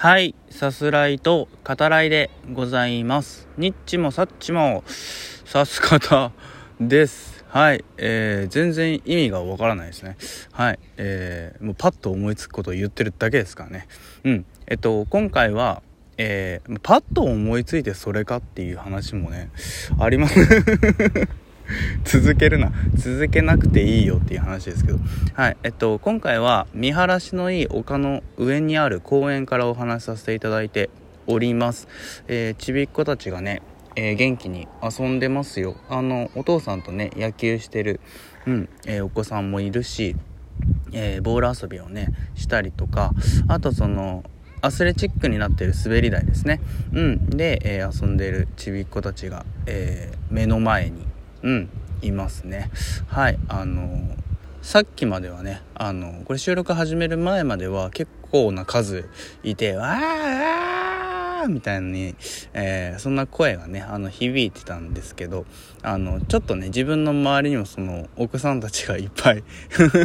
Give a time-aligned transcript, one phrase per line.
[0.00, 3.48] はい、さすらいと語らいでございます。
[3.58, 6.30] ニッチもサッチもさす方
[6.80, 7.44] です。
[7.48, 10.16] はい、えー、全然意味がわからないですね。
[10.52, 13.88] はい、えー、もうパッと思いつくことを言ってるだけですからね。
[14.22, 15.82] うん、えっと、今回は、
[16.16, 19.50] えー、パッと思いついてそれかっていう話もね、
[19.98, 20.36] あります。
[22.04, 22.72] 続けるな。
[22.96, 24.98] 続けなくていいよっていう話ですけど。
[25.34, 25.56] はい。
[25.62, 30.90] えっと今回は見晴らしのいい丘の上にある公園からお話しさせていただいて
[31.26, 31.88] おります、
[32.26, 33.60] えー、ちびっ子たちがね、
[33.96, 35.76] えー、元気に遊んでますよ。
[35.88, 38.00] あのお父さんとね野球してる、
[38.46, 40.16] うんえー、お子さんもいるし、
[40.92, 43.12] えボール遊びをねしたりとか
[43.46, 44.24] あとその
[44.60, 46.60] アスレチックになってる滑り台ですね。
[46.92, 47.30] うん。
[47.30, 51.06] で、え、遊んでるちびっ子たちが、え、目の前に
[51.42, 51.68] うん
[52.02, 52.70] いますね。
[53.08, 54.16] はいあの
[54.62, 59.08] さっきまではねあのこれ収録始める前までは結構な数
[59.42, 60.77] いてわーわー
[61.46, 62.14] みたいに、
[62.52, 65.46] えー、そんな声がねあの響いてたんですけど
[65.82, 69.44] あのちょっとね自分の周りにもその奥さんたちがいっぱい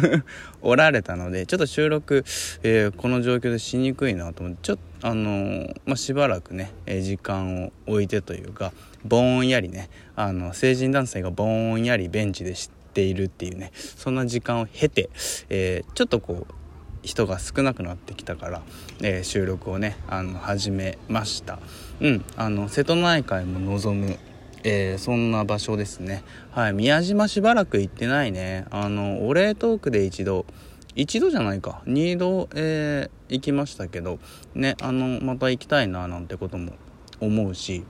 [0.60, 2.24] おられたのでちょっと収録、
[2.62, 8.72] えー、この状況でしにくいなと思ってちょっとあの、まあ、しばらくね、え時間を置いてというか
[9.04, 15.10] ぼんやりねあの成人男性がぼんやりベンチで知っているっていうねそんな時間を経て、
[15.48, 16.54] えー、ちょっとこう
[17.02, 18.62] 人が少なくなってきたから、
[19.02, 21.58] えー、収録をねあの始めました。
[22.00, 24.18] うんあの瀬戸内海も望む
[24.64, 26.22] えー、そんな場所ですね。
[26.52, 28.66] はい宮島しばらく行ってないね。
[28.70, 30.46] あのお礼トークで一度
[30.94, 31.82] 一度じゃないか。
[31.86, 34.18] 二度、えー、行きましたけど
[34.54, 36.72] ねあのまた行きたいななんてことも
[37.20, 37.84] 思うし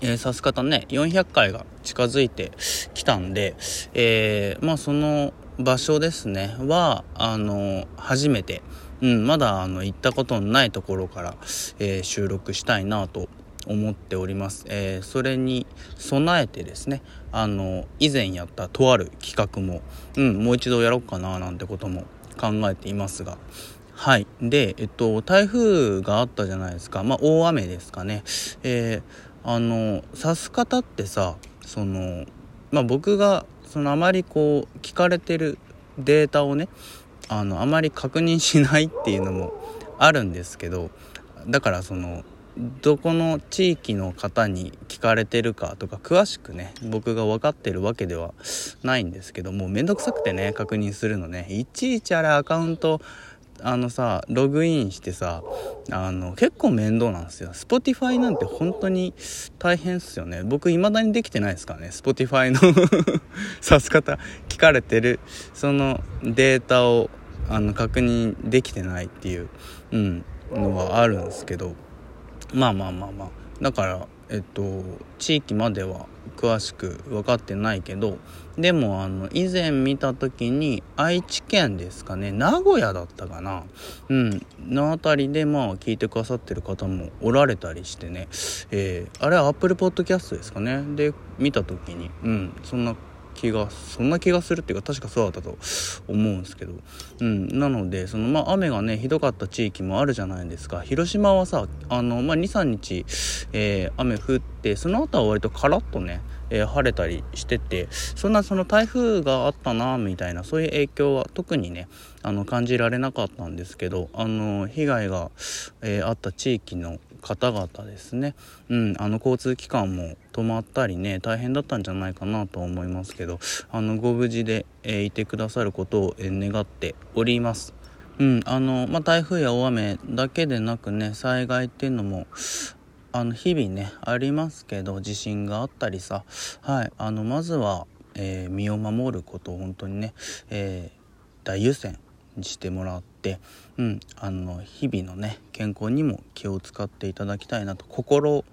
[0.00, 0.86] えー、さす方ね。
[0.90, 2.52] 400回が近づいて
[2.94, 3.56] きたんで、
[3.94, 6.54] えー、まあその場所ですね。
[6.58, 8.62] はあの初めて、
[9.00, 11.34] うん、まだあの行ったことのないところから、
[11.78, 13.28] えー、収録したいなと
[13.66, 19.82] 思っております、えー、それに備えてですねあの以前やったとある企画も、
[20.16, 22.04] うん、もう一度やろうかななんてことも
[22.38, 23.38] 考えていますが。
[23.98, 24.26] はい。
[24.42, 27.02] でえっと台風があったじゃないですか。
[27.02, 28.22] まあ大雨ですかね。
[28.62, 32.26] えーあの指す方ってさその
[32.72, 35.58] まあ僕がそのあまりこう聞かれてる
[35.98, 36.68] データをね
[37.28, 39.52] あのあまり確認しないっていうのも
[39.98, 40.90] あるんですけど
[41.46, 42.24] だからその
[42.80, 48.32] どこの地域の方に聞かれてるかとか詳しくね僕が分かってるわけでは
[48.82, 51.46] ないんですけどもうめんどくさくてね確認するのね。
[51.50, 53.02] いちいちあれアカウント
[53.62, 55.42] あのさログインしてさ
[55.90, 57.50] あの結構面倒なんですよ。
[57.52, 59.14] Spotify なんて本当に
[59.58, 60.42] 大変っすよね。
[60.42, 61.88] 僕未だにできてないですからね。
[61.88, 62.60] Spotify の
[63.64, 64.18] 指す方
[64.48, 65.20] 聞かれてる。
[65.54, 67.10] そのデータを
[67.48, 69.48] あの確認できてないっていう、
[69.92, 71.74] うん、のはあるんですけど。
[72.52, 73.28] まあまあまあまあ。
[73.60, 74.82] だからえっと
[75.18, 76.06] 地域までは
[76.36, 78.18] 詳しく分かってないけど
[78.58, 83.64] でもあの以前見た時に愛知県ですかね名古屋だったかな。
[84.08, 84.46] うん。
[84.66, 88.28] の辺りでまあ聞いてくださってる方もおられたりしてね。
[88.70, 90.82] えー、あれは Apple Podcast ですかね。
[90.96, 92.10] で見た時に。
[92.24, 92.52] うん。
[92.64, 92.96] そんな
[93.36, 95.56] 気がそんな気がするっていうか確かそうだったと
[96.08, 96.72] 思うんですけど、
[97.20, 100.80] うん、なのでその、まあ、雨がねひどかった地域もあるじゃないですか。
[100.80, 103.04] 広島はさあの、まあ、23日、
[103.52, 106.20] えー、雨降ってその後は割とカラッとね
[106.50, 111.88] えー、晴れたりしててそんなその台風があったなみたいなそういう影響は特にね
[112.22, 115.30] あの感じられなかったんですけどあの被害が、
[115.82, 118.36] えー、あった地域の方々ですね、
[118.68, 123.40] うん、あの交通機関も止まったりね大変だったんじゃないかなと思いますけど
[123.72, 127.74] あのご無事で、えー、いてくださることを、え願っております。
[128.18, 132.26] うんあのまあ、台風や大雨だけでなくね災害っていうのも
[133.12, 136.24] あの日々ねありますけど地震があったりさ
[136.62, 140.14] はいあのまずは、えー、身を守ることを本当にね、
[140.48, 141.98] えー、大優先
[142.42, 143.38] してもらって、
[143.76, 148.44] うん、あの日々のね健康にも気を使っていただきたいなと心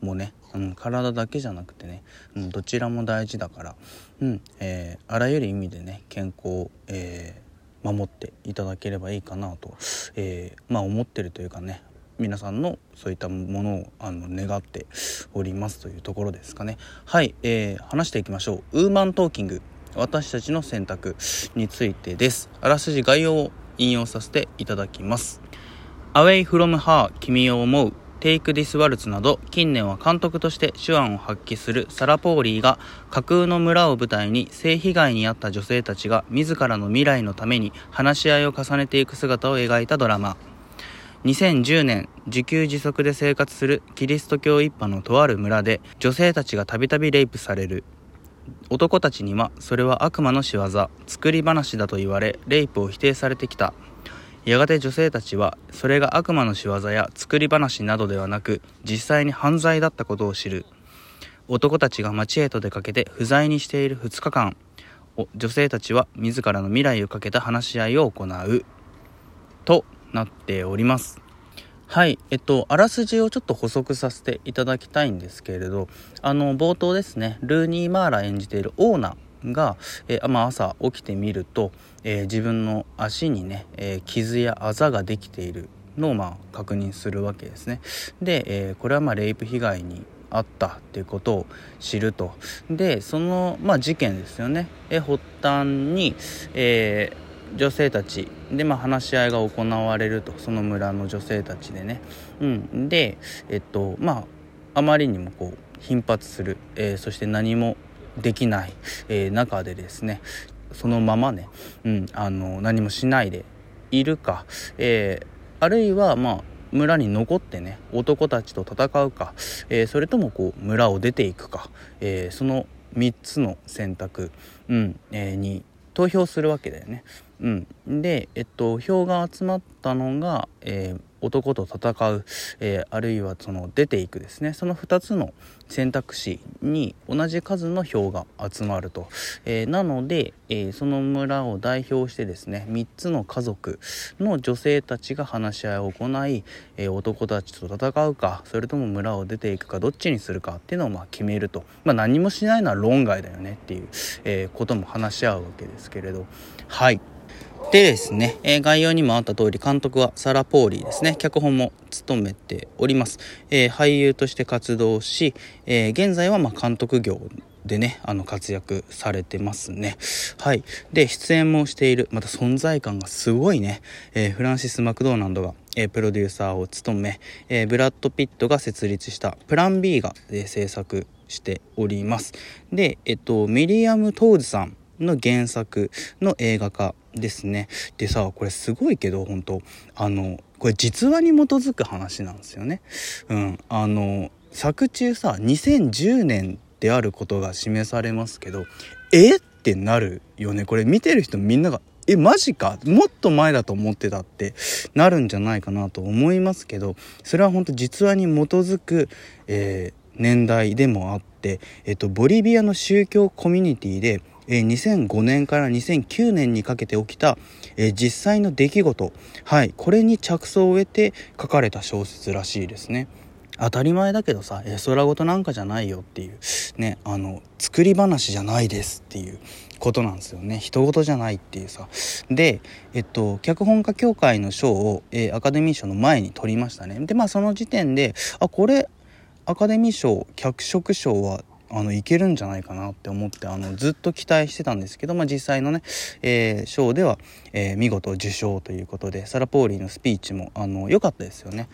[0.00, 2.02] もね、うん、体だけじゃなくてね、
[2.36, 3.76] うん、どちらも大事だから、
[4.20, 9.76] うんえー、あらゆる意味でね健康を、えー、守っていただければいいかなと、
[10.16, 11.82] えー、まあ思ってるというかね
[12.18, 14.86] 皆さんのそういったものをあの願って
[15.34, 16.76] おりますというところですかね。
[17.04, 18.82] はい、えー、話していきましょう。
[18.82, 19.62] ウーマントーキング。
[19.98, 21.16] 私たちの選択
[21.54, 22.48] についてです。
[22.60, 25.40] あらすじ概要を引用させていただきます。
[26.14, 32.78] Away from her 君を思う Take This Waltz など近年は監督として手腕を発揮するサラ・ポーリーが
[33.10, 40.36] 架空の村を舞台に性被害に遭った女性たちが自らの未来のために話し合いを重ねていく姿を描いたドラマ。
[41.24, 47.84] 2010年自給自足で生活するキリスト教一派のとある村で女性たちがたびたびレイプされる。
[48.70, 50.68] 男たちにはそれは悪魔の仕業
[51.06, 53.72] 作り話だと言われレイプを否定されてきた。
[54.44, 60.66] やがて女性たちはそれが悪魔の仕業や作り話などではなく実際に犯罪だったことを知る。
[61.48, 64.56] 男たちが町へと出かけて不在にしている2日間。
[65.34, 68.64] 女性たちは自らの未来をかけた話し合いを行う。
[69.64, 71.27] となっております。
[71.90, 75.88] はい、えっと、あらすじをちょっと補足させていただきたいんですけれど、
[76.20, 81.72] あの、冒頭ですね、ルーニー・マーラ演じているオーナーが、えー、まあ、朝起きてみると、
[82.04, 87.80] えー、自分の足にね、えー、傷やあざができているのを、まあ、確認するわけですね。
[88.20, 91.46] で、えこれはまあレイプ被害にあったっていうことを
[91.80, 92.32] 知ると。
[92.70, 94.68] で、その、まあ、事件ですよね。
[94.90, 96.14] え発端に、
[96.52, 98.28] えー女性たち。
[98.52, 100.32] で、まあ、話し合いが行われると。
[100.38, 102.00] その村の女性たちでね、
[102.40, 103.18] うん、で
[103.48, 104.24] えっとま
[104.74, 107.76] ああまりにもこう頻発する、えー、そして何も
[108.16, 108.72] できない、
[109.08, 110.20] えー、中でですね。
[110.72, 111.48] そのままね、
[111.84, 113.44] うん、あの何もしないで
[113.90, 114.44] いるか、
[114.76, 115.26] えー、
[115.60, 116.40] あるいはまあ
[116.72, 119.32] 村に残ってね男たちと戦うか、
[119.70, 122.66] えー、それともこう村を出ていくか、えー、その
[122.96, 124.30] 3つの選択、
[124.68, 125.00] うん。
[125.10, 125.64] えー、に
[125.94, 127.04] 投票するわけだよね。
[127.40, 132.24] うん、で、えっと、票が集まったのが、えー、男と戦う、
[132.60, 134.52] えー、あるいはその出ていくですね。
[134.52, 135.32] その2つの
[135.68, 139.08] 選択肢に同じ数の票が集まると、
[139.44, 143.78] えー、なので、え、その村を代表してですね3つの家族
[144.18, 146.44] の女性たちが話し合いを行い、
[146.76, 153.88] え男たちと戦うかそれとも村を出ていくかどっちにするかっていうのをま決めると、まあ、何もしないのは論外だよねっていう、
[154.24, 156.26] えことも話し合うわけですけれど。
[156.68, 157.00] はい。
[157.70, 161.16] でですね、え、概要にもあった通り監督はサラ・ポーリーですね。
[161.18, 163.18] 脚本も務めております。
[163.50, 165.34] えー、俳優として活動し、
[165.66, 167.20] えー、現在はま監督業
[167.66, 169.98] でね、あの活躍されてますね。
[170.40, 170.64] はい。
[170.94, 173.82] で、出演もしている、また存在感がすごいね、
[174.14, 182.32] えフランシス・マクドーナルドが、えプロデューサーを務め、えブラッド・ピットが設立したプラン B が、え制作しております。
[182.72, 185.90] で、えっと、ミリアム・トーズさんの原作
[186.20, 187.68] の映画化ですね。
[187.96, 189.62] でさ、これすごいけど、本当
[189.94, 192.80] あの、これ実話に基づく話なんですよね。
[193.28, 193.58] うん。
[193.68, 198.64] あの、作中さ、2010年であることが示されますけど、
[199.12, 199.36] え？
[199.36, 200.64] ってなるよね。
[200.64, 202.78] これ見てる人みんなが、え、マジか？
[202.84, 204.54] もっと前だと思ってたって
[204.94, 209.08] なるんじゃないかなと思いますけど、それは本当実話に基づく、
[209.46, 217.38] えー、年代でもあって、えっと、ボリビアの宗教コミュニティでえ2005年から2009年にかけて起きた、
[217.76, 219.12] え実際の出来事、
[219.44, 223.06] はい、これに着想を得て書かれた小説らしいですね。
[223.60, 226.38] 当たり前だけどさ、え空事なんかじゃないよっていう、
[226.78, 229.38] ね、あの、作り話じゃないですっていう
[229.80, 230.58] ことなんですよね。
[230.58, 231.88] 人事じゃないっていうさ。
[232.30, 232.60] で、
[232.94, 237.00] えっと、脚本家協会の賞を、えー、アカデミー賞の前に取りましたね。
[237.00, 238.88] で、まあその時点で、あ、これ、
[239.44, 245.82] アカデミー賞、脚色賞はあのいけるんじゃないかなって思ってあのずっと期待してたんですけど、まあ、実際のね、
[246.22, 247.18] えー、ショーでは、
[247.52, 250.50] えー、見事受賞ということでサラ・ポーリーのスピーチも
[250.88, 251.68] 良かったですよね。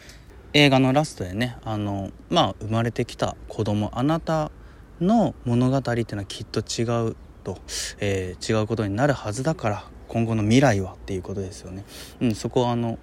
[0.53, 4.53] 映画のラストでねあの、まあ、生まれてきた子供あなた
[5.01, 7.59] の物語っていうのはきっと違うと、
[7.99, 11.85] えー、違うことになるはずだから今後の未来はっていうことですよね。
[12.21, 12.99] うん、そこはあの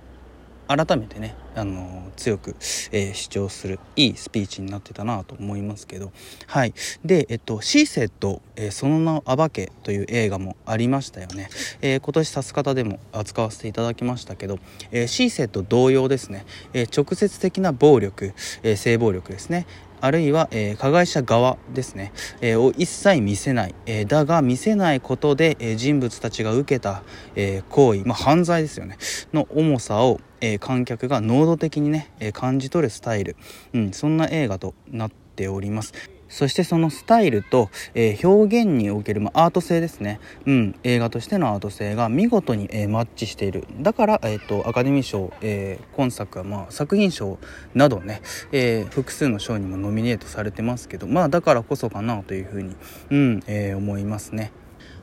[0.75, 2.55] 改めてね、あの強く、
[2.91, 6.11] えー、主張するいいスピーチになってたなと思いますけど。
[6.47, 6.73] はい。
[7.03, 11.49] でえっと「シーセット、えー、その名を暴け」という映画もありましたよね、
[11.81, 14.59] えー、今年さす方でも扱わせていただきましたけど、
[14.91, 19.65] えー、シーセット同様ですね、え直接的な暴力、え性暴力ですね。
[20.01, 27.03] あるいは、えー、加害者側ですね、えー、を一切見せない、えー、だが見せないことで、え人物たちが受けた、
[27.35, 28.97] え行為、まあ、犯罪ですよね。
[29.33, 33.35] の重さを、え観客が能動的にね、え感じ取るスタイル、
[33.73, 35.93] うん、そんな映画となっております。
[36.31, 43.65] そしてそのスタイルと、えー、表現における、ま、アート性ですね、うん、映画としてのアート性が見事に、えー、マッチしている。
[43.79, 47.37] だから、えーと、アカデミー賞、えー、今作は、まあ、作品賞
[47.73, 48.21] などね、
[48.51, 52.75] え複数の賞にもノミネートされてますけどまあだからこそかなというふうに、
[53.09, 54.51] うんえ思いますね。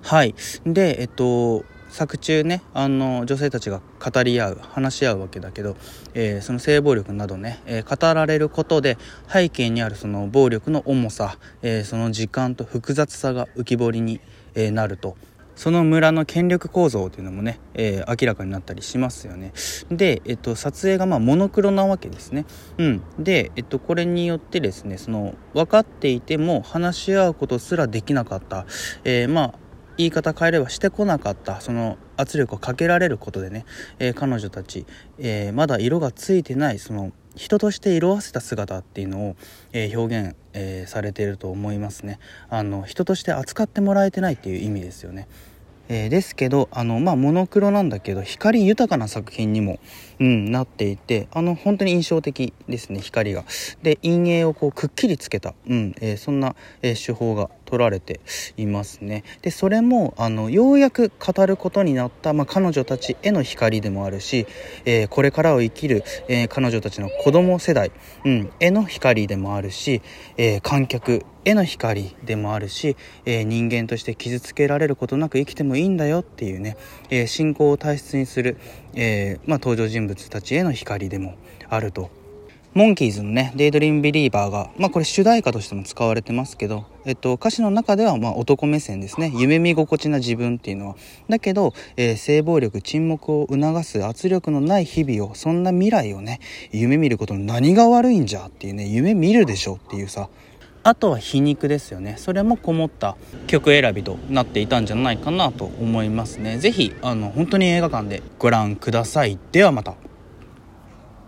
[0.03, 0.35] はい。
[0.65, 5.77] でえっと作中ねあの女性たちが語り合う話し合うわけだけど、
[6.15, 14.21] えー、その性暴力などね、えー、語られることで背景にあるその暴力の重さ、えー、その時間と複雑さが浮き彫りに、
[14.55, 15.17] えなると。
[15.59, 19.53] その村の権力構造というのもね、えー、明らかになったりしますよね。
[19.91, 22.47] で、えっと、撮影がまあモノクロなわけですね。
[22.79, 23.03] うん。
[23.19, 28.67] で、えっと、これによってですねその分かっていても話し合うことすらできなかった、
[29.03, 29.55] えー、まあ
[29.99, 33.67] 言い方変えればしてこなかったその圧力をかけられることでね、
[33.99, 34.87] えー、彼女たち、
[35.19, 39.37] えー、まだ色がついてないその人として色あせた姿っていうのを、
[39.73, 42.19] えー、表現、えされていると思いますね。
[42.51, 45.29] あの人として扱ってもらえてないっていう意味ですよね。
[45.89, 49.81] えー、ですけどあのまあモノクロなんだけど光豊かな作品にも、
[50.21, 53.45] うん、なっていてあの本当に印象的ですね光が。
[53.83, 58.21] で陰影をこうくっきりつけた、うんえー、そんな、えー、手法が取られて
[58.57, 64.47] いますねでそれもあのようやく語ることになった、まあ、彼女たちへの光でもあるし、
[64.85, 67.93] えこれからを生きる、え彼女たちの子供世代、
[68.25, 70.01] うん、への光でもあるし、
[70.37, 76.77] え観客への光でもあるし、えー、人間として傷つけられることなく生きてもいいんだよっていうね、
[77.11, 78.59] えー、信仰を大切にする、
[78.95, 81.37] えー、まあ、登場人物たちへの光でも
[81.69, 82.18] あると。
[82.75, 89.33] モンキーズのね、デイドリームビリーバーが、まあこれ主題歌としても使われてますけど、えっと、歌詞の中ではま男目線ですね。
[89.35, 90.97] 夢見心地な自分っていうのは。
[91.29, 100.29] だけど、えー、性暴力、沈黙を促す圧力のない日々を、そんな未来をね、夢見ることの何が悪いんじゃっていうね、夢見るでしょっていうさ、
[100.85, 102.15] あとは皮肉ですよね。
[102.19, 106.59] それもこもった曲選びとなっていたんじゃないかなと思いますね。
[106.59, 109.39] 是非あの本当に映画館でご覧ください。
[109.53, 110.08] ではまた。